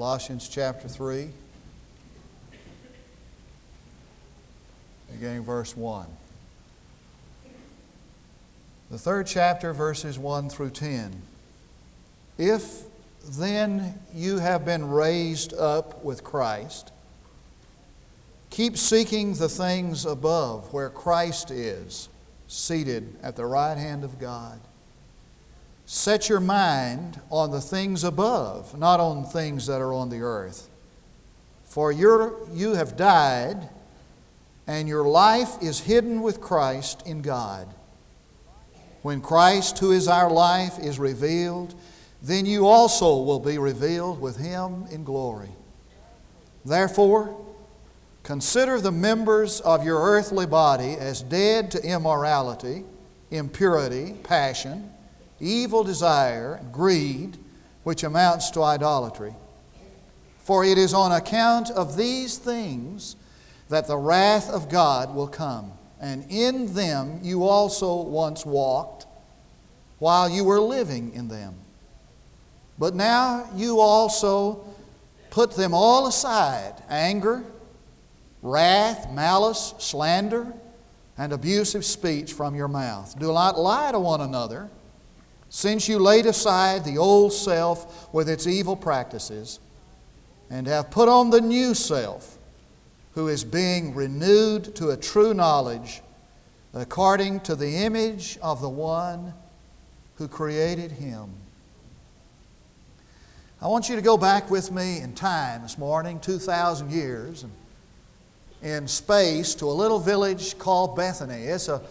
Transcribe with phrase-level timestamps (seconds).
[0.00, 1.28] Colossians chapter 3,
[5.12, 6.06] beginning verse 1.
[8.90, 11.20] The third chapter, verses 1 through 10.
[12.38, 12.84] If
[13.28, 16.92] then you have been raised up with Christ,
[18.48, 22.08] keep seeking the things above where Christ is,
[22.48, 24.60] seated at the right hand of God.
[25.92, 30.70] Set your mind on the things above, not on things that are on the earth.
[31.64, 33.68] For you have died,
[34.68, 37.66] and your life is hidden with Christ in God.
[39.02, 41.74] When Christ, who is our life, is revealed,
[42.22, 45.50] then you also will be revealed with him in glory.
[46.64, 47.36] Therefore,
[48.22, 52.84] consider the members of your earthly body as dead to immorality,
[53.32, 54.88] impurity, passion
[55.40, 57.38] evil desire, greed,
[57.82, 59.34] which amounts to idolatry.
[60.38, 63.16] For it is on account of these things
[63.68, 65.72] that the wrath of God will come.
[66.00, 69.06] And in them you also once walked
[69.98, 71.54] while you were living in them.
[72.78, 74.64] But now you also
[75.28, 77.44] put them all aside anger,
[78.42, 80.52] wrath, malice, slander,
[81.18, 83.18] and abusive speech from your mouth.
[83.18, 84.70] Do not lie to one another
[85.50, 89.58] since you laid aside the old self with its evil practices
[90.48, 92.38] and have put on the new self,
[93.14, 96.00] who is being renewed to a true knowledge
[96.72, 99.34] according to the image of the one
[100.14, 101.28] who created him.
[103.60, 107.44] I want you to go back with me in time this morning, 2,000 years,
[108.62, 111.42] in space to a little village called Bethany.
[111.42, 111.82] It's a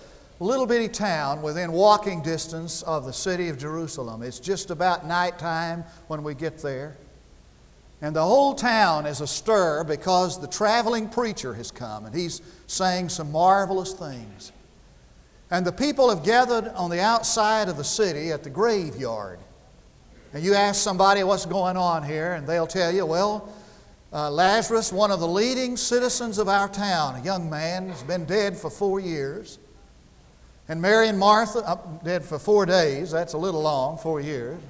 [0.46, 4.22] little bitty town within walking distance of the city of Jerusalem.
[4.24, 6.98] It's just about nighttime when we get there.
[8.02, 13.10] And the whole town is astir because the traveling preacher has come and he's saying
[13.10, 14.54] some marvelous things.
[15.52, 19.40] And the people have gathered on the outside of the city at the graveyard.
[20.34, 23.52] And you ask somebody what's going on here, and they'll tell you, well,
[24.14, 28.26] uh, Lazarus, one of the leading citizens of our town, a young man, has been
[28.26, 29.58] dead for four years.
[30.70, 33.10] And Mary and Martha, uh, dead for four days.
[33.10, 34.62] That's a little long, four years.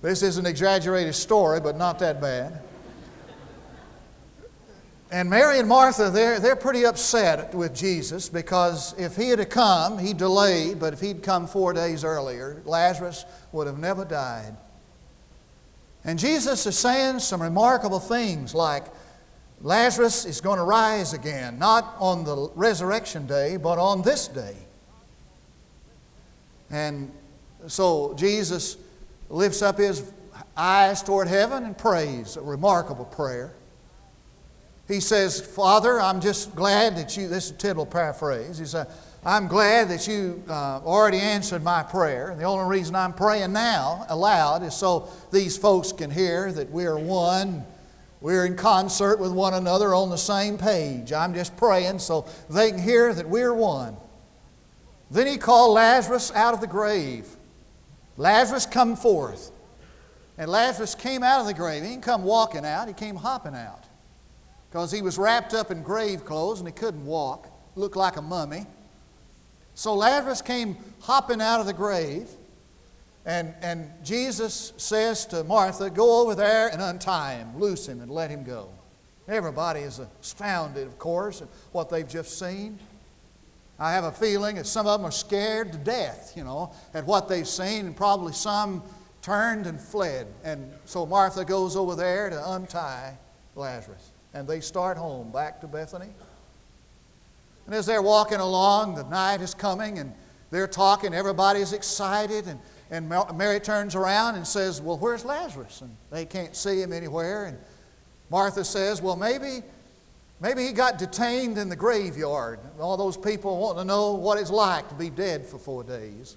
[0.00, 2.62] This is an exaggerated story, but not that bad.
[5.10, 9.98] And Mary and Martha, they're, they're pretty upset with Jesus because if he had come,
[9.98, 14.56] he delayed, but if he'd come four days earlier, Lazarus would have never died.
[16.04, 18.86] And Jesus is saying some remarkable things like
[19.60, 24.56] Lazarus is going to rise again, not on the resurrection day, but on this day.
[26.70, 27.12] And
[27.66, 28.76] so Jesus
[29.28, 30.12] lifts up his
[30.56, 33.54] eyes toward heaven and prays a remarkable prayer.
[34.88, 38.58] He says, Father, I'm just glad that you, this is a tittle paraphrase.
[38.58, 38.86] He said,
[39.24, 42.30] I'm glad that you uh, already answered my prayer.
[42.30, 46.70] And the only reason I'm praying now aloud is so these folks can hear that
[46.70, 47.64] we are one.
[48.20, 51.12] We're in concert with one another on the same page.
[51.12, 53.96] I'm just praying so they can hear that we're one.
[55.10, 57.28] Then he called Lazarus out of the grave.
[58.16, 59.52] Lazarus, come forth.
[60.38, 61.82] And Lazarus came out of the grave.
[61.82, 63.84] He didn't come walking out, he came hopping out.
[64.70, 67.48] Because he was wrapped up in grave clothes and he couldn't walk.
[67.76, 68.66] Looked like a mummy.
[69.74, 72.28] So Lazarus came hopping out of the grave.
[73.24, 78.10] And, and Jesus says to Martha, Go over there and untie him, loose him, and
[78.10, 78.70] let him go.
[79.28, 82.78] Everybody is astounded, of course, at what they've just seen.
[83.78, 87.04] I have a feeling that some of them are scared to death, you know, at
[87.04, 88.82] what they've seen, and probably some
[89.20, 90.26] turned and fled.
[90.44, 93.18] And so Martha goes over there to untie
[93.54, 94.12] Lazarus.
[94.32, 96.08] And they start home back to Bethany.
[97.66, 100.12] And as they're walking along, the night is coming and
[100.50, 102.46] they're talking, everybody's excited.
[102.46, 102.60] And,
[102.90, 105.80] and Mary turns around and says, Well, where's Lazarus?
[105.80, 107.46] And they can't see him anywhere.
[107.46, 107.58] And
[108.30, 109.62] Martha says, Well, maybe
[110.40, 112.60] Maybe he got detained in the graveyard.
[112.78, 116.36] All those people want to know what it's like to be dead for four days.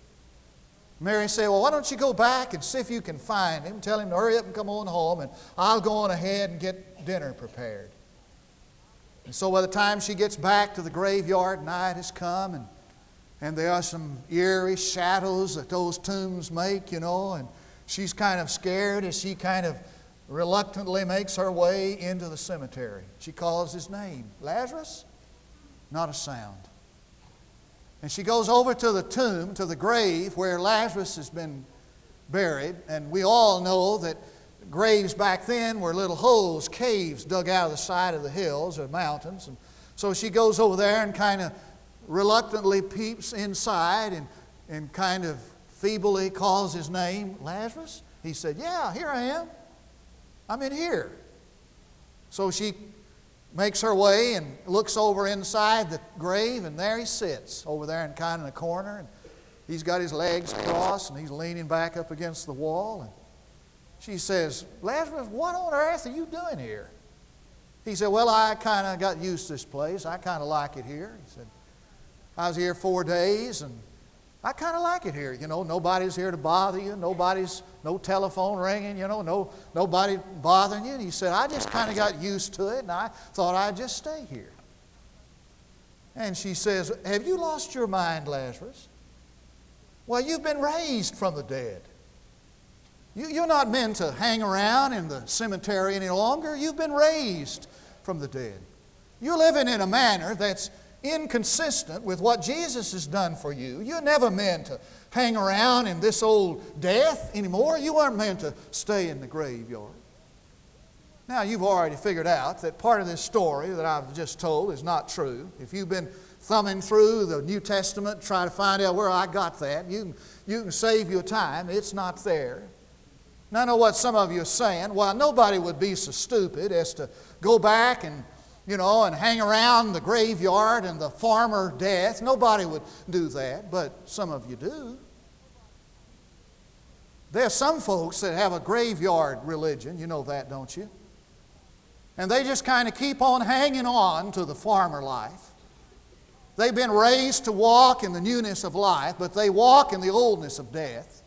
[1.02, 3.80] Mary said, Well, why don't you go back and see if you can find him?
[3.82, 6.60] Tell him to hurry up and come on home, and I'll go on ahead and
[6.60, 7.90] get dinner prepared.
[9.26, 12.66] And so by the time she gets back to the graveyard, night has come, and,
[13.42, 17.48] and there are some eerie shadows that those tombs make, you know, and
[17.86, 19.78] she's kind of scared as she kind of
[20.30, 23.04] reluctantly makes her way into the cemetery.
[23.18, 25.06] She calls his name Lazarus,
[25.92, 26.58] not a sound.
[28.02, 31.66] And she goes over to the tomb, to the grave where Lazarus has been
[32.30, 32.76] buried.
[32.88, 34.16] And we all know that
[34.72, 38.80] graves back then were little holes, caves dug out of the side of the hills
[38.80, 39.48] or mountains.
[39.48, 39.58] And
[39.96, 41.52] so she goes over there and kind of
[42.08, 44.28] reluctantly peeps inside and,
[44.70, 48.04] and kind of feebly calls his name, Lazarus.
[48.24, 49.48] He said, Yeah, here I am.
[50.50, 51.12] I'm in here.
[52.32, 52.74] So she
[53.56, 58.06] makes her way and looks over inside the grave, and there he sits over there
[58.06, 59.00] in kind of the corner.
[59.00, 59.08] And
[59.68, 63.02] he's got his legs crossed and he's leaning back up against the wall.
[63.04, 63.12] And
[64.00, 66.92] she says, Lazarus, what on earth are you doing here?
[67.86, 70.06] He said, Well, I kind of got used to this place.
[70.06, 71.18] I kind of like it here.
[71.24, 71.48] He said,
[72.38, 73.78] I was here four days and
[74.44, 75.34] I kind of like it here.
[75.34, 76.96] You know, nobody's here to bother you.
[76.96, 80.94] Nobody's, no telephone ringing, you know, no, nobody bothering you.
[80.94, 83.76] And he said, I just kind of got used to it and I thought I'd
[83.76, 84.52] just stay here.
[86.16, 88.88] And she says, Have you lost your mind, Lazarus?
[90.08, 91.82] Well, you've been raised from the dead.
[93.16, 96.56] You, are not meant to hang around in the cemetery any longer.
[96.56, 97.68] You've been raised
[98.04, 98.60] from the dead.
[99.22, 100.72] You're living in a manner that's
[101.04, 103.82] inconsistent with what Jesus has done for you.
[103.82, 104.80] You're never meant to
[105.12, 107.78] hang around in this old death anymore.
[107.78, 109.94] You aren't meant to stay in the graveyard.
[111.28, 114.84] Now, you've already figured out that part of this story that I've just told is
[114.84, 115.52] not true.
[115.60, 116.10] If you've been
[116.40, 120.16] thumbing through the New Testament, trying to find out where I got that, you can,
[120.48, 121.70] you can save your time.
[121.70, 122.64] It's not there.
[123.52, 124.94] Now, I know what some of you are saying.
[124.94, 127.08] Well, nobody would be so stupid as to
[127.42, 128.24] go back and,
[128.70, 132.22] you know, and hang around the graveyard and the farmer death.
[132.22, 134.96] Nobody would do that, but some of you do.
[137.32, 139.98] There are some folks that have a graveyard religion.
[139.98, 140.88] You know that, don't you?
[142.16, 145.42] And they just kind of keep on hanging on to the farmer life.
[146.56, 150.10] They've been raised to walk in the newness of life, but they walk in the
[150.10, 151.19] oldness of death.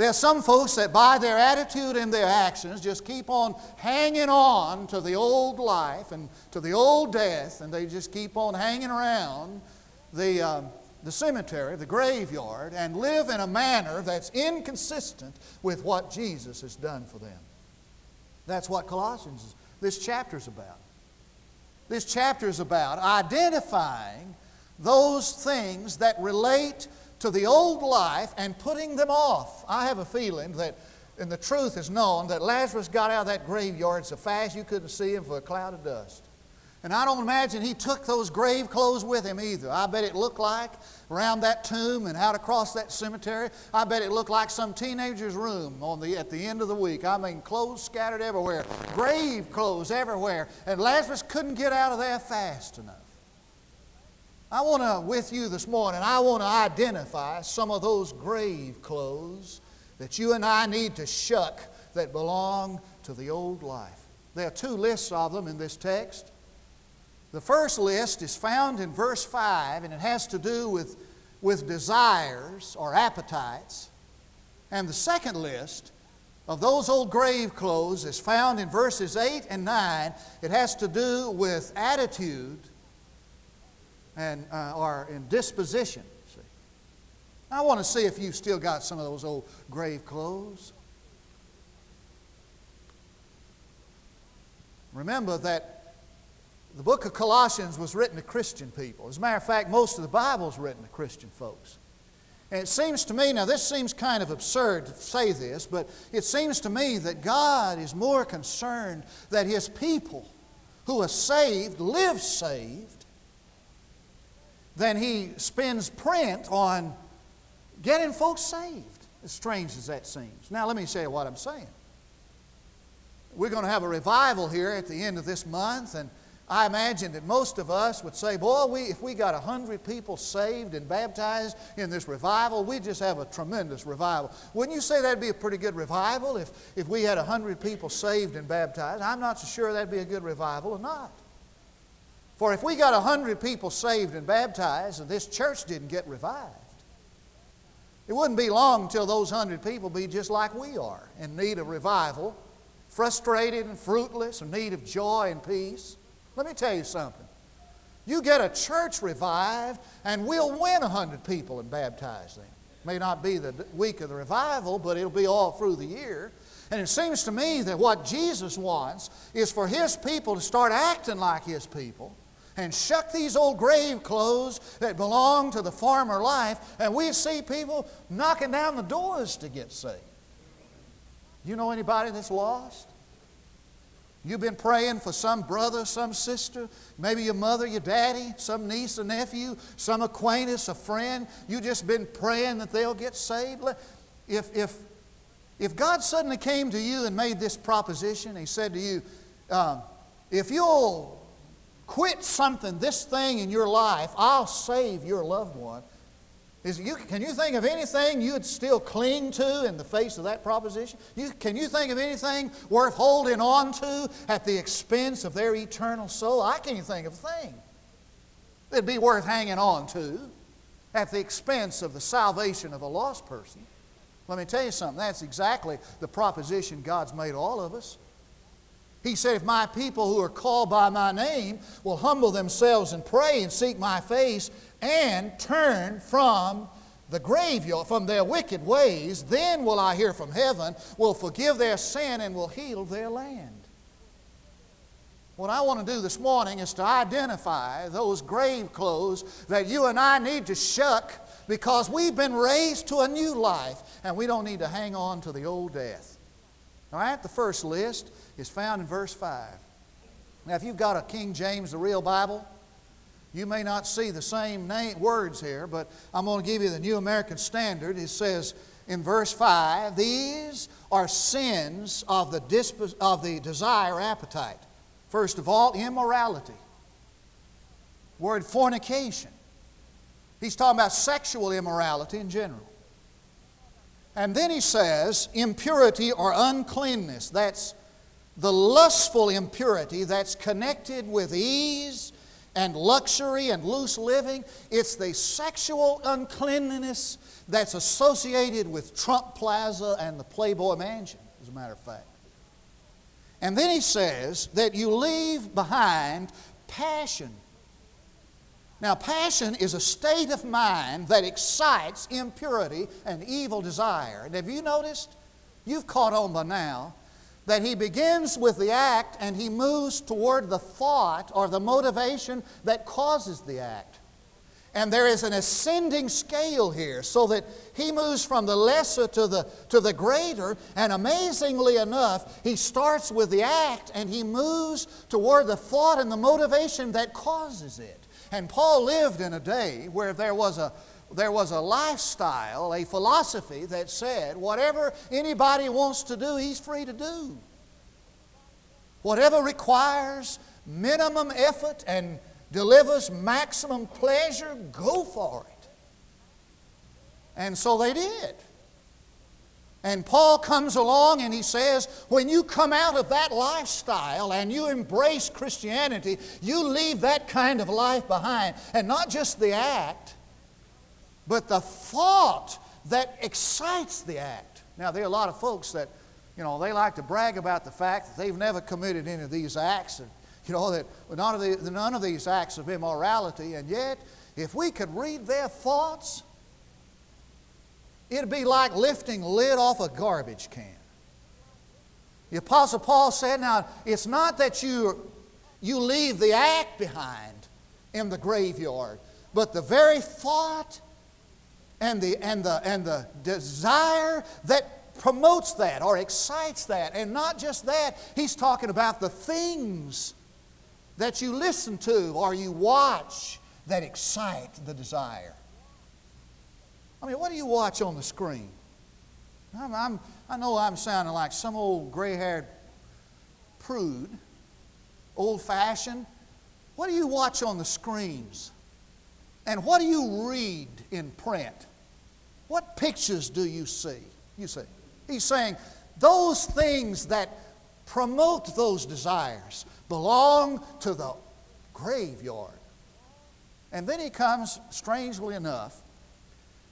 [0.00, 4.30] There are some folks that, by their attitude and their actions, just keep on hanging
[4.30, 8.54] on to the old life and to the old death, and they just keep on
[8.54, 9.60] hanging around
[10.14, 10.68] the, um,
[11.04, 16.76] the cemetery, the graveyard, and live in a manner that's inconsistent with what Jesus has
[16.76, 17.38] done for them.
[18.46, 20.78] That's what Colossians, this chapter is about.
[21.90, 24.34] This chapter is about identifying
[24.78, 26.88] those things that relate
[27.20, 29.64] to the old life and putting them off.
[29.68, 30.78] I have a feeling that,
[31.18, 34.64] and the truth is known, that Lazarus got out of that graveyard so fast you
[34.64, 36.26] couldn't see him for a cloud of dust.
[36.82, 39.70] And I don't imagine he took those grave clothes with him either.
[39.70, 40.70] I bet it looked like
[41.10, 45.34] around that tomb and out across that cemetery, I bet it looked like some teenager's
[45.34, 47.04] room on the, at the end of the week.
[47.04, 48.64] I mean, clothes scattered everywhere,
[48.94, 50.48] grave clothes everywhere.
[50.64, 53.09] And Lazarus couldn't get out of there fast enough.
[54.52, 58.82] I want to, with you this morning, I want to identify some of those grave
[58.82, 59.60] clothes
[59.98, 61.60] that you and I need to shuck
[61.94, 64.00] that belong to the old life.
[64.34, 66.32] There are two lists of them in this text.
[67.30, 70.96] The first list is found in verse 5, and it has to do with,
[71.40, 73.90] with desires or appetites.
[74.72, 75.92] And the second list
[76.48, 80.12] of those old grave clothes is found in verses 8 and 9.
[80.42, 82.58] It has to do with attitude
[84.20, 86.02] and uh, are in disposition.
[86.34, 86.40] See,
[87.50, 90.74] I want to see if you've still got some of those old grave clothes.
[94.92, 95.94] Remember that
[96.76, 99.08] the book of Colossians was written to Christian people.
[99.08, 101.78] As a matter of fact, most of the Bible is written to Christian folks.
[102.50, 105.88] And it seems to me, now this seems kind of absurd to say this, but
[106.12, 110.28] it seems to me that God is more concerned that His people
[110.84, 112.99] who are saved live saved
[114.80, 116.94] than he spends print on
[117.82, 120.50] getting folks saved, as strange as that seems.
[120.50, 121.66] Now, let me say what I'm saying.
[123.36, 126.08] We're going to have a revival here at the end of this month, and
[126.48, 130.16] I imagine that most of us would say, Boy, we, if we got 100 people
[130.16, 134.32] saved and baptized in this revival, we just have a tremendous revival.
[134.54, 137.90] Wouldn't you say that'd be a pretty good revival if, if we had 100 people
[137.90, 139.02] saved and baptized?
[139.02, 141.12] I'm not so sure that'd be a good revival or not.
[142.40, 146.54] For if we got 100 people saved and baptized and this church didn't get revived,
[148.08, 151.58] it wouldn't be long until those 100 people be just like we are in need
[151.58, 152.34] of revival,
[152.88, 155.98] frustrated and fruitless, in need of joy and peace.
[156.34, 157.26] Let me tell you something.
[158.06, 162.46] You get a church revived, and we'll win 100 people and baptize them.
[162.86, 166.32] May not be the week of the revival, but it'll be all through the year.
[166.70, 170.72] And it seems to me that what Jesus wants is for His people to start
[170.72, 172.16] acting like His people
[172.56, 177.42] and shuck these old grave clothes that belong to the former life, and we see
[177.42, 179.96] people knocking down the doors to get saved.
[181.44, 182.88] You know anybody that's lost?
[184.22, 188.98] You've been praying for some brother, some sister, maybe your mother, your daddy, some niece
[188.98, 191.26] or nephew, some acquaintance, a friend.
[191.48, 193.64] You've just been praying that they'll get saved.
[194.28, 194.76] If, if,
[195.58, 199.02] if God suddenly came to you and made this proposition, He said to you,
[199.48, 199.80] um,
[200.30, 201.19] if you'll
[201.90, 205.82] quit something, this thing in your life, I'll save your loved one.
[206.62, 210.22] Is you, can you think of anything you'd still cling to in the face of
[210.22, 211.00] that proposition?
[211.16, 215.56] You, can you think of anything worth holding on to at the expense of their
[215.56, 216.40] eternal soul?
[216.40, 217.54] I can't think of a thing
[218.70, 220.16] that'd be worth hanging on to
[220.94, 223.66] at the expense of the salvation of a lost person.
[224.28, 227.98] Let me tell you something, that's exactly the proposition God's made all of us.
[229.02, 233.04] He said, If my people who are called by my name will humble themselves and
[233.04, 234.50] pray and seek my face
[234.82, 236.68] and turn from
[237.08, 241.76] the graveyard, from their wicked ways, then will I hear from heaven, will forgive their
[241.76, 243.56] sin, and will heal their land.
[245.36, 249.86] What I want to do this morning is to identify those grave clothes that you
[249.86, 251.12] and I need to shuck
[251.48, 255.22] because we've been raised to a new life and we don't need to hang on
[255.22, 256.18] to the old death.
[256.92, 259.54] All right, the first list is found in verse 5.
[260.46, 262.46] Now, if you've got a King James, the real Bible,
[263.32, 266.70] you may not see the same name, words here, but I'm going to give you
[266.70, 267.96] the New American Standard.
[267.96, 268.54] It says
[268.88, 274.58] in verse 5 These are sins of the, disp- of the desire appetite.
[275.08, 276.54] First of all, immorality.
[278.18, 279.30] Word fornication.
[280.40, 282.69] He's talking about sexual immorality in general.
[284.16, 287.30] And then he says impurity or uncleanness.
[287.30, 287.74] That's
[288.36, 292.12] the lustful impurity that's connected with ease
[292.56, 294.44] and luxury and loose living.
[294.70, 301.52] It's the sexual uncleanliness that's associated with Trump Plaza and the Playboy Mansion, as a
[301.52, 302.06] matter of fact.
[303.40, 306.32] And then he says that you leave behind
[306.66, 307.30] passion.
[308.80, 314.22] Now, passion is a state of mind that excites impurity and evil desire.
[314.24, 315.16] And have you noticed?
[315.66, 316.94] You've caught on by now
[317.46, 322.42] that he begins with the act and he moves toward the thought or the motivation
[322.64, 323.98] that causes the act.
[324.72, 327.44] And there is an ascending scale here so that
[327.74, 330.56] he moves from the lesser to the, to the greater.
[330.76, 336.10] And amazingly enough, he starts with the act and he moves toward the thought and
[336.10, 337.99] the motivation that causes it.
[338.32, 340.72] And Paul lived in a day where there was a,
[341.12, 346.84] there was a lifestyle, a philosophy that said whatever anybody wants to do, he's free
[346.84, 347.38] to do.
[349.02, 352.18] Whatever requires minimum effort and
[352.52, 355.68] delivers maximum pleasure, go for it.
[357.36, 358.34] And so they did.
[359.82, 364.52] And Paul comes along and he says, when you come out of that lifestyle and
[364.52, 368.56] you embrace Christianity, you leave that kind of life behind.
[368.74, 370.16] And not just the act,
[371.26, 374.62] but the thought that excites the act.
[374.76, 375.88] Now, there are a lot of folks that,
[376.36, 379.30] you know, they like to brag about the fact that they've never committed any of
[379.30, 380.10] these acts, and,
[380.46, 383.98] you know, that none of, the, none of these acts of immorality, and yet,
[384.36, 386.22] if we could read their thoughts,
[388.10, 390.76] it'd be like lifting lid off a garbage can.
[392.30, 395.10] The Apostle Paul said, now, it's not that you,
[395.60, 397.48] you leave the act behind
[397.92, 399.00] in the graveyard,
[399.34, 400.80] but the very thought
[401.80, 406.94] and the, and the, and the desire that promotes that or excites that.
[406.94, 410.14] And not just that, he's talking about the things
[410.98, 415.34] that you listen to or you watch that excite the desire.
[417.02, 418.48] I mean, what do you watch on the screen?
[419.58, 422.46] I'm, I'm, i know I'm sounding like some old gray haired
[423.58, 424.10] prude,
[425.16, 426.06] old fashioned.
[426.76, 428.52] What do you watch on the screens?
[429.46, 431.66] And what do you read in print?
[432.48, 433.98] What pictures do you see?
[434.38, 434.62] You see.
[435.06, 435.56] He's saying
[435.98, 437.28] those things that
[437.86, 441.14] promote those desires belong to the
[441.74, 442.52] graveyard.
[443.72, 445.80] And then he comes, strangely enough,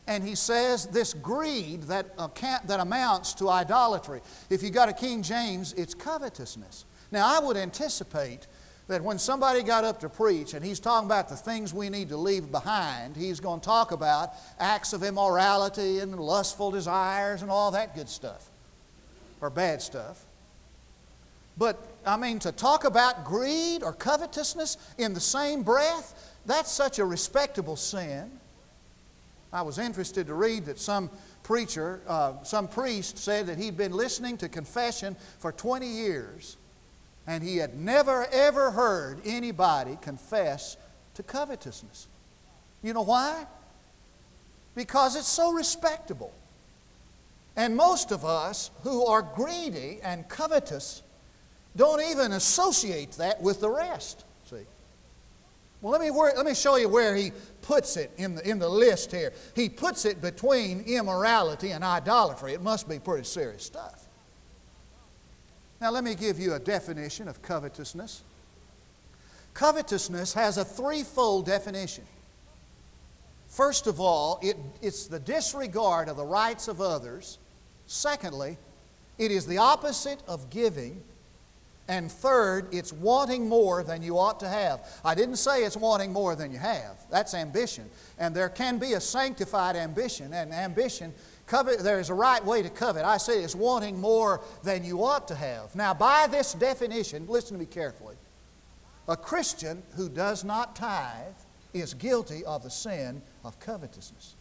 [0.09, 4.23] and he says this greed that, that amounts to idolatry.
[4.49, 6.87] If you got a King James, it's covetousness.
[7.13, 8.47] Now, I would anticipate
[8.89, 12.09] that when somebody got up to preach and he's talking about the things we need
[12.09, 17.51] to leave behind, he's going to talk about acts of immorality and lustful desires and
[17.51, 18.49] all that good stuff,
[19.43, 20.25] or bad stuff.
[21.59, 26.99] But, I mean, to talk about greed or covetousness in the same breath, that's such
[26.99, 28.31] a respectable sin.
[29.53, 31.11] I was interested to read that some
[31.43, 36.57] preacher, uh, some priest said that he'd been listening to confession for 20 years
[37.27, 40.77] and he had never ever heard anybody confess
[41.15, 42.09] to covetousness.
[42.83, 43.47] You know why?
[44.75, 46.33] Because it's so respectable.
[47.57, 51.03] And most of us who are greedy and covetous
[51.77, 54.25] don't even associate that with the rest.
[55.81, 57.33] Well, let me, let me show you where he
[57.63, 59.33] puts it in the, in the list here.
[59.55, 62.53] He puts it between immorality and idolatry.
[62.53, 64.07] It must be pretty serious stuff.
[65.81, 68.23] Now, let me give you a definition of covetousness.
[69.55, 72.05] Covetousness has a threefold definition.
[73.47, 77.39] First of all, it, it's the disregard of the rights of others
[77.89, 78.59] Secondly,
[79.17, 81.03] it is the opposite of giving.
[81.89, 84.87] And third, it's wanting more than you ought to have.
[85.03, 86.99] I didn't say it's wanting more than you have.
[87.11, 87.89] That's ambition.
[88.19, 90.35] And there can be a sanctified ambition.
[90.35, 91.15] And ambition,
[91.47, 93.07] covet, there's a right way to covet.
[93.07, 95.75] I say it's wanting more than you ought to have.
[95.75, 98.17] Now, by this definition, listen to me carefully.
[99.09, 101.37] A Christian who does not tithe
[101.73, 104.35] is guilty of the sin of covetousness.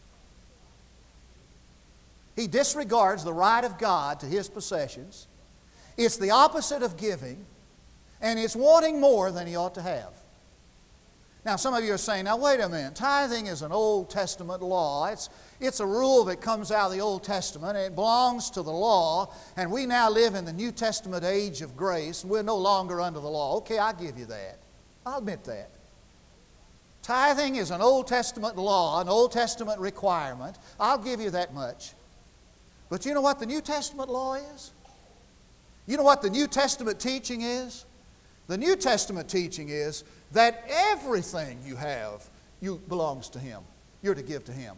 [2.35, 5.26] He disregards the right of God to his possessions.
[5.97, 7.45] It's the opposite of giving,
[8.21, 10.13] and it's wanting more than he ought to have.
[11.47, 12.93] Now, some of you are saying, now, wait a minute.
[12.93, 15.07] Tithing is an Old Testament law.
[15.07, 15.29] It's,
[15.61, 17.77] it's a rule that comes out of the Old Testament.
[17.77, 21.77] It belongs to the law, and we now live in the New Testament age of
[21.77, 23.55] grace, and we're no longer under the law.
[23.57, 24.59] Okay, I'll give you that.
[25.05, 25.69] I'll admit that.
[27.01, 30.57] Tithing is an Old Testament law, an Old Testament requirement.
[30.77, 31.93] I'll give you that much.
[32.89, 34.73] But you know what the New Testament law is?
[35.87, 37.85] You know what the New Testament teaching is?
[38.47, 40.03] The New Testament teaching is
[40.33, 42.29] that everything you have
[42.61, 43.61] you belongs to Him.
[44.01, 44.75] You're to give to Him.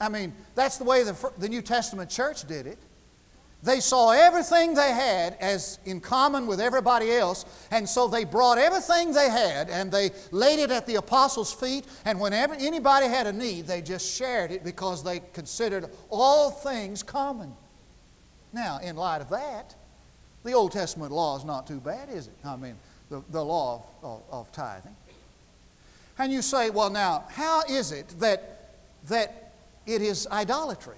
[0.00, 2.78] I mean, that's the way the, the New Testament church did it.
[3.62, 8.58] They saw everything they had as in common with everybody else, and so they brought
[8.58, 11.86] everything they had and they laid it at the apostles' feet.
[12.04, 17.02] And whenever anybody had a need, they just shared it because they considered all things
[17.02, 17.54] common.
[18.54, 19.74] Now, in light of that,
[20.44, 22.34] the Old Testament law is not too bad, is it?
[22.44, 22.76] I mean,
[23.10, 24.96] the, the law of, of, of tithing.
[26.18, 28.76] And you say, well, now, how is it that,
[29.08, 29.52] that
[29.84, 30.96] it is idolatry?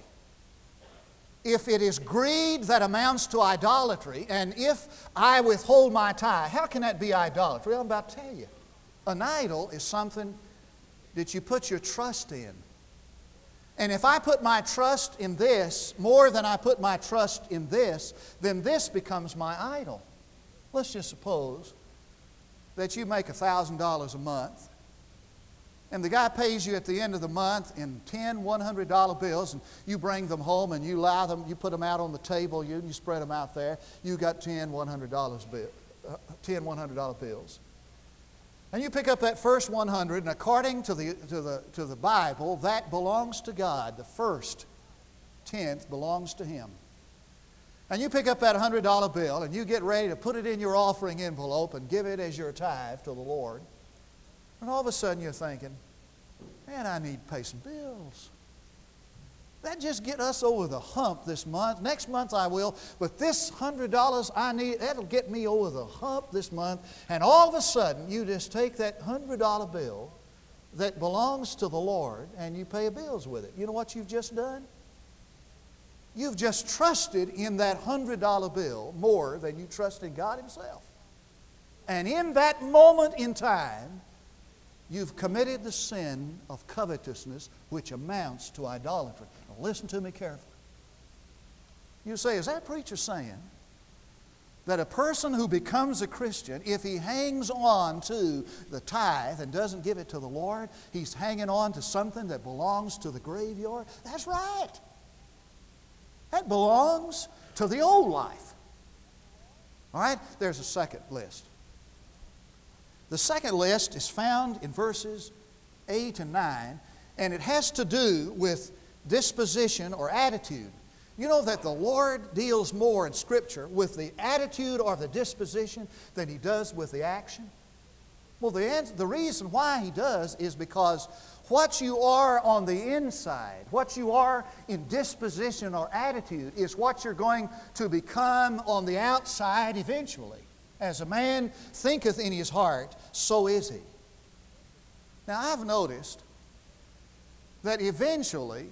[1.47, 6.65] if it is greed that amounts to idolatry, and if I withhold my tithe, how
[6.65, 7.73] can that be idolatry?
[7.73, 8.47] I'm about to tell you.
[9.05, 10.37] An idol is something
[11.15, 12.53] that you put your trust in.
[13.77, 17.67] And if I put my trust in this more than I put my trust in
[17.69, 20.01] this, then this becomes my idol.
[20.73, 21.73] Let's just suppose
[22.75, 24.69] that you make $1,000 a month
[25.91, 29.53] and the guy pays you at the end of the month in 10 $100 bills,
[29.53, 32.17] and you bring them home and you lie them, you put them out on the
[32.19, 33.77] table, you, you spread them out there.
[34.03, 35.67] You got 10 $100 bill,
[36.07, 37.59] uh, 10 $100 bills.
[38.73, 41.95] And you pick up that first 100, and according to the, to, the, to the
[41.95, 43.95] Bible, that belongs to God.
[43.97, 44.65] The first
[45.45, 46.69] tenth belongs to Him.
[47.89, 50.59] And you pick up that $100 bill, and you get ready to put it in
[50.59, 53.61] your offering envelope and give it as your tithe to the Lord.
[54.59, 55.75] And all of a sudden you're thinking,
[56.67, 58.31] man, I need to pay some bills.
[59.63, 61.81] That just get us over the hump this month.
[61.81, 65.85] Next month I will, but this hundred dollars I need, that'll get me over the
[65.85, 66.81] hump this month.
[67.09, 70.11] And all of a sudden you just take that hundred dollar bill
[70.75, 73.53] that belongs to the Lord and you pay bills with it.
[73.57, 74.63] You know what you've just done?
[76.15, 80.83] You've just trusted in that hundred dollar bill more than you trusted God Himself.
[81.87, 84.01] And in that moment in time,
[84.89, 89.27] You've committed the sin of covetousness, which amounts to idolatry.
[89.59, 90.53] Listen to me carefully.
[92.05, 93.37] You say, is that preacher saying
[94.65, 99.51] that a person who becomes a Christian, if he hangs on to the tithe and
[99.51, 103.19] doesn't give it to the Lord, he's hanging on to something that belongs to the
[103.19, 103.87] graveyard?
[104.05, 104.71] That's right.
[106.31, 108.53] That belongs to the old life.
[109.93, 110.19] All right?
[110.39, 111.45] There's a second list.
[113.09, 115.31] The second list is found in verses
[115.87, 116.79] 8 and 9,
[117.17, 118.71] and it has to do with
[119.07, 120.71] disposition or attitude.
[121.17, 125.87] You know that the Lord deals more in Scripture with the attitude or the disposition
[126.13, 127.49] than He does with the action?
[128.39, 131.07] Well, the, answer, the reason why He does is because
[131.49, 137.03] what you are on the inside, what you are in disposition or attitude, is what
[137.03, 140.39] you're going to become on the outside eventually.
[140.79, 143.79] As a man thinketh in his heart, so is he.
[145.27, 146.21] Now, I've noticed
[147.63, 148.67] that eventually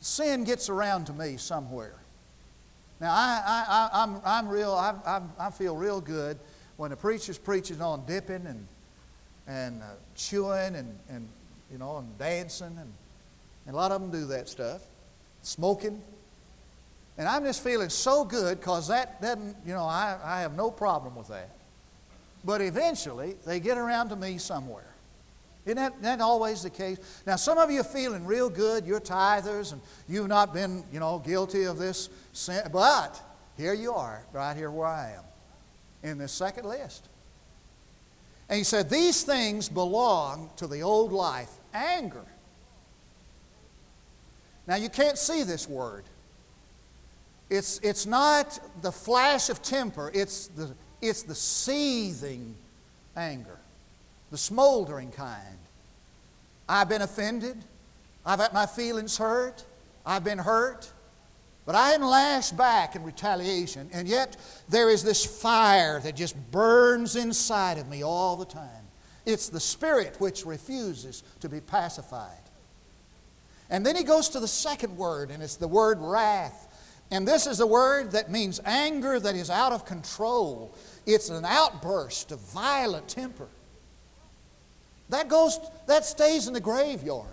[0.00, 1.94] sin gets around to me somewhere.
[3.00, 6.38] Now, I, I, I, I'm, I'm real, I, I, I feel real good
[6.76, 8.66] when the preacher's preaching on dipping and,
[9.46, 11.28] and uh, chewing and, and,
[11.70, 12.76] you know, and dancing.
[12.78, 12.92] And,
[13.66, 14.82] and a lot of them do that stuff.
[15.42, 16.02] Smoking.
[17.18, 20.70] And I'm just feeling so good because that doesn't, you know, I, I have no
[20.70, 21.50] problem with that.
[22.44, 24.94] But eventually, they get around to me somewhere.
[25.68, 26.96] Isn't that, that always the case?
[27.26, 28.86] Now, some of you are feeling real good.
[28.86, 32.62] You're tithers and you've not been, you know, guilty of this sin.
[32.72, 33.20] But
[33.54, 35.24] here you are, right here where I am,
[36.10, 37.06] in this second list.
[38.48, 42.24] And he said, These things belong to the old life anger.
[44.66, 46.04] Now, you can't see this word.
[47.50, 52.54] It's, it's not the flash of temper, it's the, it's the seething
[53.14, 53.58] anger,
[54.30, 55.58] the smoldering kind.
[56.68, 57.56] I've been offended.
[58.24, 59.64] I've had my feelings hurt.
[60.04, 60.92] I've been hurt.
[61.64, 63.90] But I didn't lash back in retaliation.
[63.92, 64.36] And yet
[64.68, 68.86] there is this fire that just burns inside of me all the time.
[69.26, 72.32] It's the spirit which refuses to be pacified.
[73.68, 76.64] And then he goes to the second word, and it's the word wrath.
[77.10, 80.74] And this is a word that means anger that is out of control.
[81.04, 83.48] It's an outburst of violent temper.
[85.10, 87.26] That goes, that stays in the graveyard.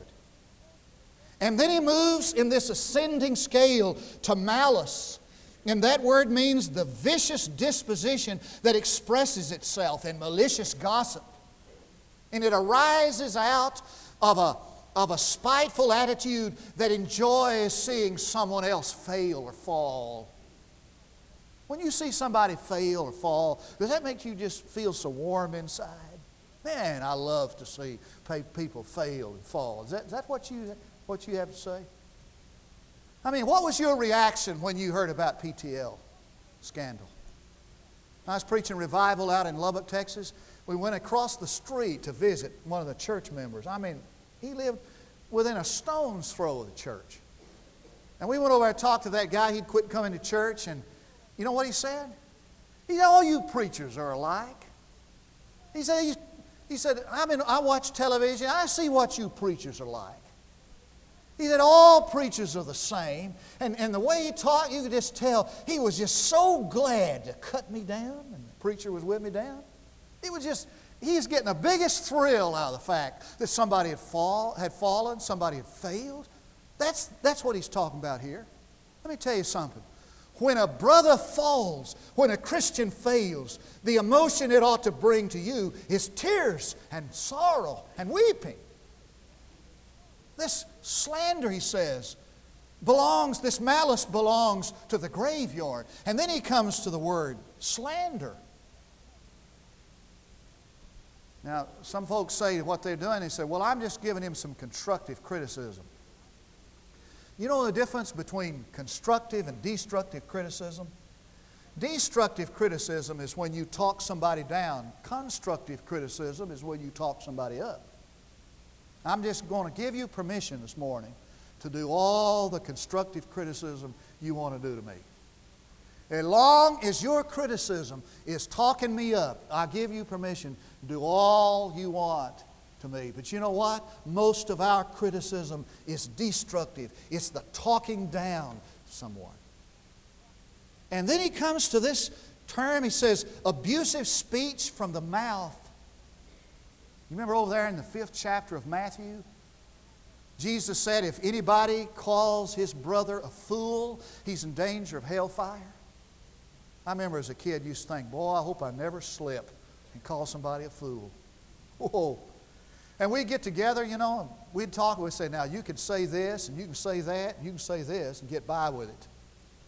[1.42, 5.20] And then he moves in this ascending scale to malice.
[5.66, 11.24] And that word means the vicious disposition that expresses itself in malicious gossip.
[12.32, 13.82] And it arises out
[14.22, 14.58] of a,
[14.96, 20.30] of a spiteful attitude that enjoys seeing someone else fail or fall.
[21.68, 25.56] When you see somebody fail or fall, does that make you just feel so warm
[25.56, 25.90] inside?
[26.66, 28.00] Man, I love to see
[28.54, 29.84] people fail and fall.
[29.84, 30.76] Is that, is that what, you,
[31.06, 31.84] what you have to say?
[33.24, 35.98] I mean, what was your reaction when you heard about PTL
[36.62, 37.08] scandal?
[38.28, 40.34] I was preaching revival out in Lubbock, Texas.
[40.66, 43.68] We went across the street to visit one of the church members.
[43.68, 44.02] I mean,
[44.42, 44.80] he lived
[45.30, 47.20] within a stone's throw of the church.
[48.20, 49.54] And we went over and talked to that guy.
[49.54, 50.66] He'd quit coming to church.
[50.66, 50.82] And
[51.38, 52.08] you know what he said?
[52.88, 54.66] He said, All you preachers are alike.
[55.74, 56.16] He said,
[56.68, 60.14] he said, I mean, I watch television, I see what you preachers are like.
[61.38, 63.34] He said, all preachers are the same.
[63.60, 67.26] And, and the way he taught, you could just tell he was just so glad
[67.26, 69.62] to cut me down, and the preacher was with me down.
[70.24, 70.68] He was just,
[71.02, 75.20] he's getting the biggest thrill out of the fact that somebody had, fall, had fallen,
[75.20, 76.28] somebody had failed.
[76.78, 78.46] That's, that's what he's talking about here.
[79.04, 79.84] Let me tell you something.
[80.40, 85.40] When a brother falls, when a Christian fails, the emotion it ought to bring to
[85.40, 88.58] you is tears and sorrow and weeping.
[90.38, 92.18] This slander, he says,
[92.84, 95.86] belongs, this malice belongs to the graveyard.
[96.06, 98.36] And then he comes to the word slander.
[101.46, 104.56] Now, some folks say what they're doing, they say, well, I'm just giving him some
[104.56, 105.84] constructive criticism.
[107.38, 110.88] You know the difference between constructive and destructive criticism?
[111.78, 114.94] Destructive criticism is when you talk somebody down.
[115.04, 117.82] Constructive criticism is when you talk somebody up.
[119.06, 121.14] I'm just going to give you permission this morning
[121.60, 124.96] to do all the constructive criticism you want to do to me.
[126.10, 131.02] As long as your criticism is talking me up, I give you permission to do
[131.02, 132.45] all you want
[132.86, 133.12] to me.
[133.16, 133.84] But you know what?
[134.06, 139.32] Most of our criticism is destructive, it's the talking down someone.
[140.92, 142.12] And then he comes to this
[142.48, 145.58] term, he says, abusive speech from the mouth.
[147.10, 149.24] You remember over there in the fifth chapter of Matthew?
[150.38, 155.74] Jesus said, if anybody calls his brother a fool, he's in danger of hellfire.
[156.86, 159.50] I remember as a kid used to think, boy, I hope I never slip
[159.94, 161.10] and call somebody a fool.
[161.78, 162.20] Whoa.
[163.00, 165.76] And we'd get together, you know, and we'd talk, and we'd say, now you can
[165.76, 168.70] say this, and you can say that, and you can say this, and get by
[168.70, 169.08] with it.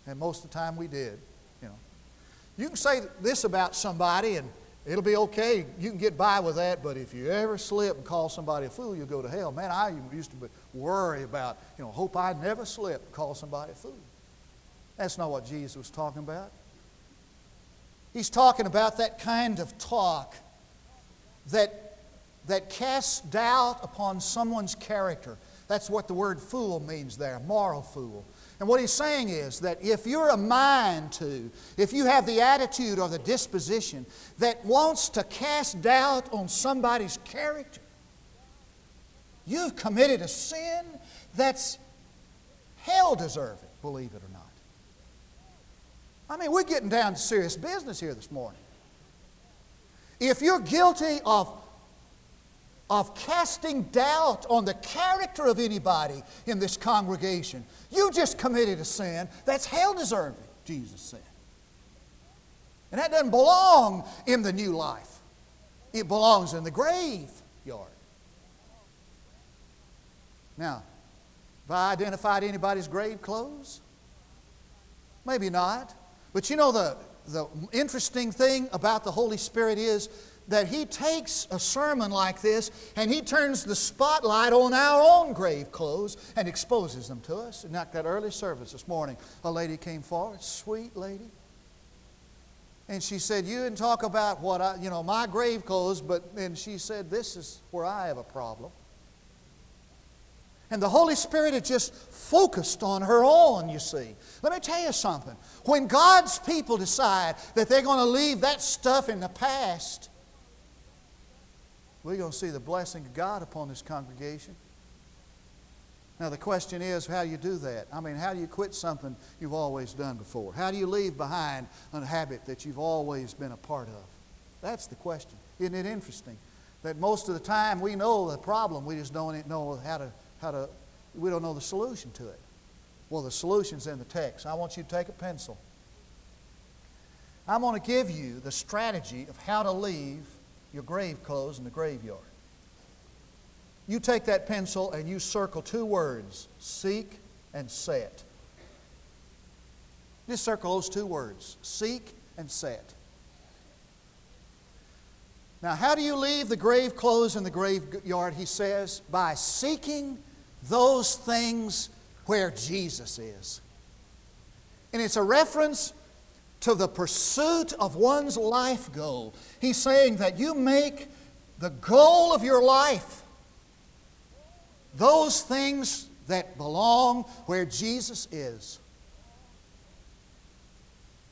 [0.06, 1.20] And most of the time we did,
[1.62, 1.76] you know.
[2.58, 4.50] You can say this about somebody, and
[4.86, 5.66] it'll be okay.
[5.78, 8.70] You can get by with that, but if you ever slip and call somebody a
[8.70, 9.52] fool, you'll go to hell.
[9.52, 13.74] Man, I used to worry about, you know, hope I never slip and call somebody
[13.74, 13.94] a fool.
[14.96, 16.52] That's not what Jesus was talking about.
[18.14, 20.36] He's talking about that kind of talk
[21.52, 21.87] that
[22.48, 25.38] that casts doubt upon someone's character.
[25.68, 28.26] That's what the word fool means there, moral fool.
[28.60, 32.42] And what he's saying is that if you're a mind to, if you have the
[32.42, 34.06] attitude or the disposition
[34.40, 37.82] that wants to cast doubt on somebody's character,
[39.46, 40.86] you've committed a sin
[41.36, 41.78] that's
[42.78, 44.44] hell deserving, believe it or not.
[46.30, 48.60] I mean, we're getting down to serious business here this morning.
[50.20, 51.54] If you're guilty of,
[52.90, 58.86] of casting doubt on the character of anybody in this congregation, you just committed a
[58.86, 61.20] sin that's hell deserving, Jesus said.
[62.92, 65.20] And that doesn't belong in the new life,
[65.94, 67.92] it belongs in the graveyard.
[70.58, 70.84] Now,
[71.68, 73.82] have I identified anybody's grave clothes?
[75.26, 75.94] Maybe not.
[76.34, 76.96] But you know, the,
[77.28, 80.10] the interesting thing about the Holy Spirit is
[80.48, 85.34] that He takes a sermon like this and He turns the spotlight on our own
[85.34, 87.64] grave clothes and exposes them to us.
[87.64, 91.30] And that early service this morning, a lady came forward, sweet lady.
[92.90, 96.24] And she said, You didn't talk about what I, you know, my grave clothes, but,
[96.38, 98.72] and she said, This is where I have a problem.
[100.70, 104.16] And the Holy Spirit had just focused on her own, you see.
[104.42, 105.36] Let me tell you something.
[105.64, 110.10] When God's people decide that they're going to leave that stuff in the past,
[112.08, 114.56] we're going to see the blessing of God upon this congregation.
[116.22, 117.88] Now, the question is, how do you do that?
[117.92, 120.54] I mean, how do you quit something you've always done before?
[120.54, 124.06] How do you leave behind a habit that you've always been a part of?
[124.62, 125.38] That's the question.
[125.60, 126.38] Isn't it interesting
[126.82, 130.12] that most of the time we know the problem, we just don't know how to
[130.42, 130.70] how to,
[131.14, 132.40] we don't know the solution to it.
[133.10, 134.46] Well, the solution's in the text.
[134.46, 135.58] I want you to take a pencil.
[137.50, 140.26] I'm going to give you the strategy of how to leave
[140.74, 142.20] your grave clothes in the graveyard.
[143.88, 147.20] You take that pencil and you circle two words seek
[147.54, 148.24] and set.
[150.28, 152.94] Just circle those two words seek and set.
[155.62, 158.36] Now, how do you leave the grave clothes in the graveyard?
[158.36, 160.20] He says, by seeking
[160.64, 161.90] those things
[162.26, 163.62] where Jesus is.
[164.94, 165.94] And it's a reference
[166.62, 169.34] to the pursuit of one's life goal.
[169.60, 171.08] He's saying that you make
[171.60, 173.24] the goal of your life
[174.96, 178.80] those things that belong where Jesus is.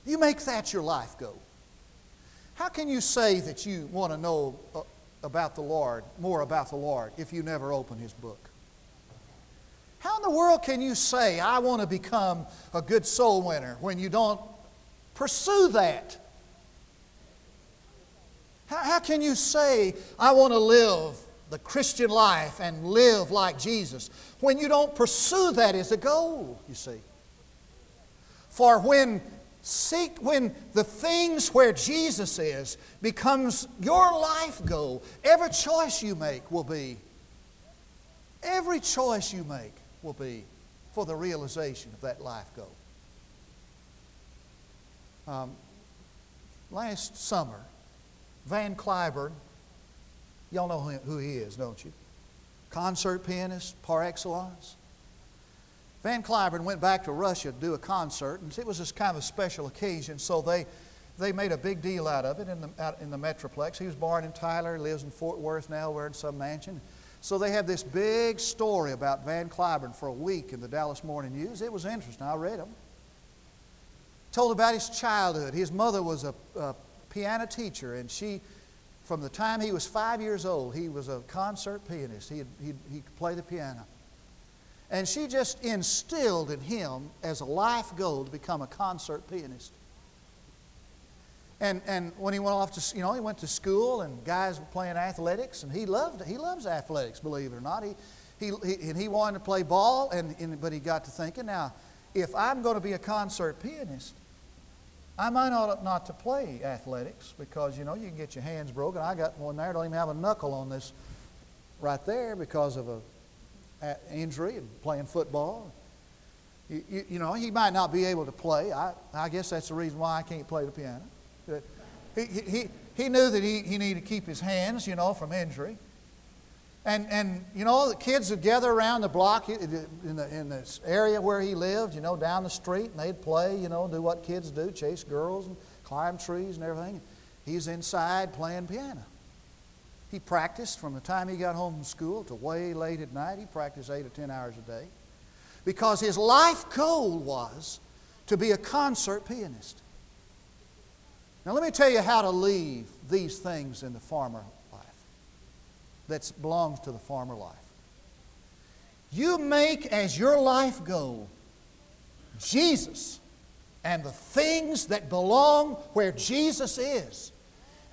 [0.05, 1.41] You make that your life goal.
[2.53, 4.81] How can you say that you want to know uh,
[5.23, 8.49] about the Lord, more about the Lord, if you never open His book?
[9.99, 13.77] How in the world can you say, I want to become a good soul winner,
[13.81, 14.39] when you don't
[15.15, 16.17] pursue that?
[18.67, 21.17] How, how can you say, I want to live
[21.49, 26.61] the Christian life and live like Jesus, when you don't pursue that as a goal,
[26.69, 26.99] you see?
[28.49, 29.21] For when
[29.61, 36.51] seek when the things where Jesus is becomes your life goal, every choice you make
[36.51, 36.97] will be
[38.45, 39.73] every choice you make
[40.03, 40.45] will be
[40.93, 42.71] for the realization of that life goal.
[45.27, 45.51] Um,
[46.71, 47.59] last summer,
[48.45, 49.31] Van Cliburn,
[50.51, 51.91] y'all know who he is, don't you?
[52.69, 54.75] Concert pianist par excellence.
[56.03, 59.11] Van Cliburn went back to Russia to do a concert, and it was this kind
[59.11, 60.67] of a special occasion, so they,
[61.17, 63.77] they made a big deal out of it in the, out in the Metroplex.
[63.77, 66.79] He was born in Tyler, lives in Fort Worth now, we're in some mansion.
[67.21, 71.03] So they have this big story about Van Cliburn for a week in the Dallas
[71.03, 71.63] Morning News.
[71.63, 72.27] It was interesting.
[72.27, 72.69] I read them.
[74.35, 75.53] Told about his childhood.
[75.53, 76.75] His mother was a, a
[77.09, 78.41] piano teacher, and she,
[79.05, 82.27] from the time he was five years old, he was a concert pianist.
[82.27, 83.87] He, he, he could play the piano.
[84.91, 89.71] And she just instilled in him as a life goal to become a concert pianist.
[91.61, 94.59] And, and when he went off to, you know, he went to school and guys
[94.59, 97.85] were playing athletics and he loved, he loves athletics, believe it or not.
[97.85, 97.95] He,
[98.37, 101.45] he, he, and he wanted to play ball, and, and, but he got to thinking,
[101.45, 101.73] now,
[102.13, 104.13] if I'm going to be a concert pianist,
[105.17, 108.71] I might not not to play athletics because, you know, you can get your hands
[108.71, 109.01] broken.
[109.01, 110.91] I got one there, don't even have a knuckle on this
[111.79, 112.99] right there because of a,
[113.81, 115.71] a injury and playing football.
[116.69, 118.73] You, you, you, know, he might not be able to play.
[118.73, 121.03] I, I guess that's the reason why I can't play the piano.
[122.15, 122.63] He, he,
[122.95, 125.77] he knew that he, he needed to keep his hands, you know, from injury.
[126.85, 130.79] And, and you know, the kids would gather around the block in, the, in this
[130.85, 134.03] area where he lived, you know, down the street, and they'd play, you know, do
[134.03, 137.01] what kids do, chase girls and climb trees and everything.
[137.43, 139.03] He's inside playing piano.
[140.11, 143.39] He practiced from the time he got home from school to way late at night.
[143.39, 144.85] He practiced eight or ten hours a day
[145.65, 147.79] because his life goal was
[148.27, 149.81] to be a concert pianist.
[151.45, 154.43] Now, let me tell you how to leave these things in the farmer
[156.07, 157.55] that belongs to the farmer life.
[159.11, 161.29] You make as your life goal
[162.39, 163.19] Jesus
[163.83, 167.31] and the things that belong where Jesus is.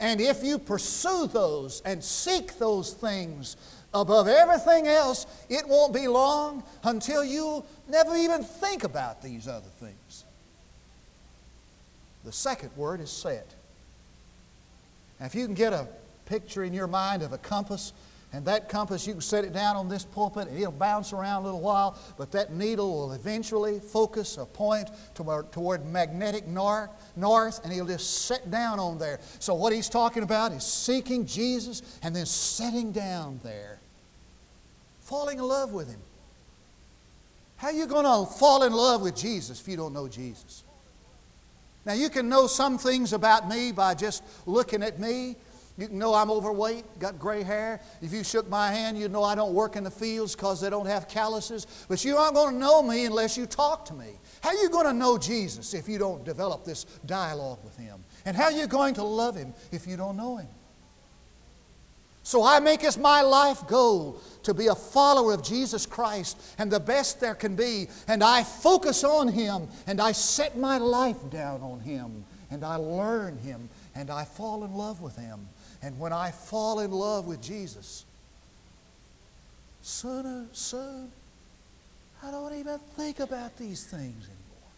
[0.01, 3.57] And if you pursue those and seek those things
[3.95, 9.69] above everything else, it won't be long until you never even think about these other
[9.79, 10.25] things.
[12.25, 13.55] The second word is set.
[15.21, 15.87] Now, if you can get a
[16.27, 17.93] picture in your mind of a compass,
[18.35, 21.43] and that compass, you can set it down on this pulpit and it'll bounce around
[21.43, 26.89] a little while, but that needle will eventually focus a point toward, toward magnetic north,
[27.15, 29.21] north, and he'll just set down on there.
[29.39, 33.81] So, what he's talking about is seeking Jesus and then setting down there,
[35.01, 36.01] falling in love with him.
[37.57, 40.65] How are you going to fall in love with Jesus if you don't know Jesus?
[41.85, 45.37] Now, you can know some things about me by just looking at me.
[45.79, 47.81] You can know I'm overweight, got gray hair.
[48.03, 50.69] If you shook my hand, you'd know I don't work in the fields because they
[50.69, 51.67] don't have calluses.
[51.89, 54.19] But you aren't going to know me unless you talk to me.
[54.43, 58.05] How are you going to know Jesus if you don't develop this dialogue with Him?
[58.27, 60.49] And how are you going to love Him if you don't know Him?
[62.25, 66.71] So I make as my life goal to be a follower of Jesus Christ and
[66.71, 67.89] the best there can be.
[68.07, 72.77] And I focus on Him and I set my life down on Him and I
[72.77, 75.49] learn Him and I fall in love with Him.
[75.83, 78.05] And when I fall in love with Jesus,
[79.83, 81.11] sooner, soon,
[82.23, 84.71] I don't even think about these things anymore.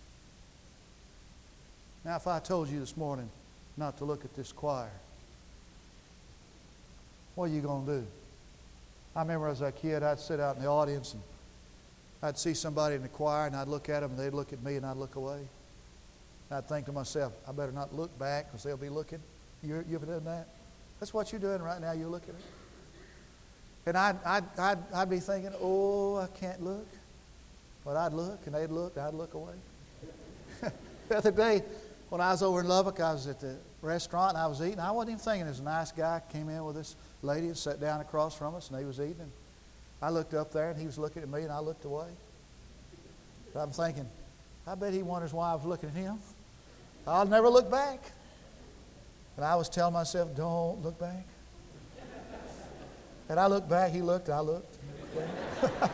[2.07, 3.29] Now, if I told you this morning
[3.77, 4.91] not to look at this choir,
[7.35, 8.07] what are you going to do?
[9.15, 11.23] I remember as a kid, I'd sit out in the audience and
[12.23, 14.63] I'd see somebody in the choir and I'd look at them and they'd look at
[14.63, 15.41] me and I'd look away.
[16.49, 19.21] And I'd think to myself, I better not look back because they'll be looking.
[19.63, 20.49] You, you ever done that?
[21.01, 21.93] That's what you're doing right now.
[21.93, 22.43] You're looking at me.
[23.87, 26.87] And I'd, I'd, I'd, I'd be thinking, oh, I can't look.
[27.85, 29.53] But I'd look and they'd look and I'd look away.
[31.09, 31.63] the other day,
[32.09, 34.81] when I was over in Lubbock, I was at the restaurant and I was eating.
[34.81, 35.45] I wasn't even thinking.
[35.45, 38.71] There's a nice guy came in with this lady and sat down across from us
[38.71, 39.21] and he was eating.
[39.21, 39.33] And
[40.01, 42.09] I looked up there and he was looking at me and I looked away.
[43.53, 44.09] But I'm thinking,
[44.67, 46.19] I bet he wonders why I was looking at him.
[47.07, 48.01] I'll never look back.
[49.37, 51.25] And I was telling myself, don't look back.
[53.29, 54.77] And I looked back, he looked, I looked.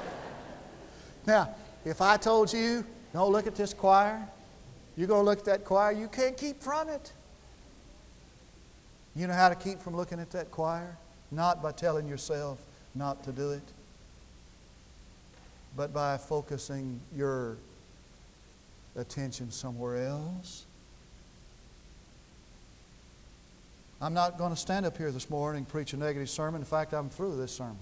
[1.26, 4.26] now, if I told you, don't look at this choir,
[4.96, 7.12] you're going to look at that choir, you can't keep from it.
[9.14, 10.96] You know how to keep from looking at that choir?
[11.31, 12.61] Not by telling yourself
[12.94, 13.62] not to do it,
[15.76, 17.57] but by focusing your
[18.96, 20.66] attention somewhere else.
[24.02, 26.62] I'm not going to stand up here this morning and preach a negative sermon.
[26.62, 27.76] In fact, I'm through this sermon.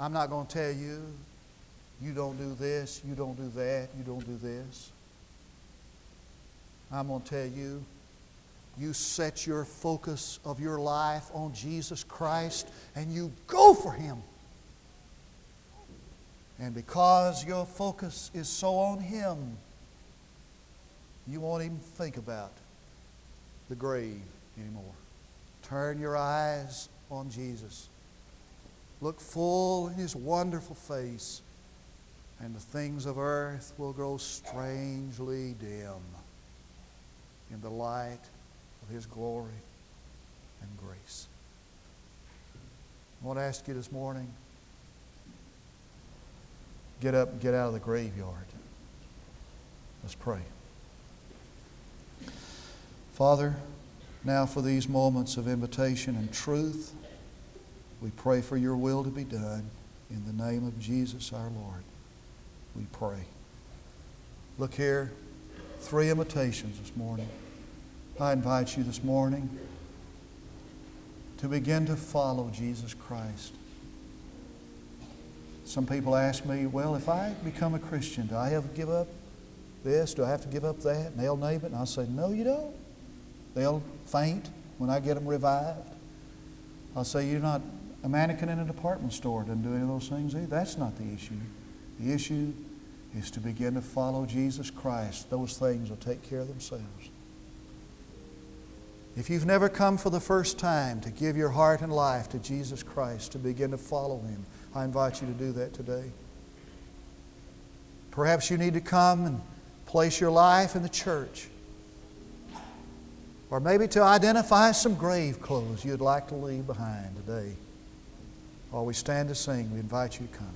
[0.00, 1.00] I'm not going to tell you,
[2.00, 4.90] you don't do this, you don't do that, you don't do this.
[6.90, 7.84] I'm going to tell you,
[8.76, 14.18] you set your focus of your life on Jesus Christ and you go for Him.
[16.58, 19.56] And because your focus is so on Him,
[21.28, 22.52] you won't even think about
[23.72, 24.20] the grave
[24.60, 24.92] anymore.
[25.62, 27.88] Turn your eyes on Jesus.
[29.00, 31.40] Look full in His wonderful face,
[32.38, 36.04] and the things of earth will grow strangely dim
[37.50, 38.20] in the light
[38.82, 39.62] of His glory
[40.60, 41.26] and grace.
[43.22, 44.30] I want to ask you this morning
[47.00, 48.44] get up and get out of the graveyard.
[50.02, 50.42] Let's pray.
[53.12, 53.56] Father,
[54.24, 56.94] now for these moments of invitation and truth,
[58.00, 59.70] we pray for your will to be done.
[60.10, 61.82] In the name of Jesus our Lord,
[62.74, 63.24] we pray.
[64.58, 65.12] Look here,
[65.80, 67.28] three invitations this morning.
[68.18, 69.58] I invite you this morning
[71.38, 73.52] to begin to follow Jesus Christ.
[75.66, 78.90] Some people ask me, well, if I become a Christian, do I have to give
[78.90, 79.08] up
[79.84, 80.14] this?
[80.14, 81.12] Do I have to give up that?
[81.12, 81.64] And they'll name it.
[81.64, 82.81] And I'll say, no, you don't.
[83.54, 85.88] They'll faint when I get them revived.
[86.96, 87.62] I'll say, You're not
[88.04, 90.46] a mannequin in a department store, doesn't do any of those things either.
[90.46, 91.34] That's not the issue.
[92.00, 92.52] The issue
[93.16, 95.30] is to begin to follow Jesus Christ.
[95.30, 97.10] Those things will take care of themselves.
[99.14, 102.38] If you've never come for the first time to give your heart and life to
[102.38, 106.10] Jesus Christ, to begin to follow Him, I invite you to do that today.
[108.10, 109.40] Perhaps you need to come and
[109.86, 111.48] place your life in the church.
[113.52, 117.52] Or maybe to identify some grave clothes you'd like to leave behind today.
[118.70, 120.54] While we stand to sing, we invite you to come.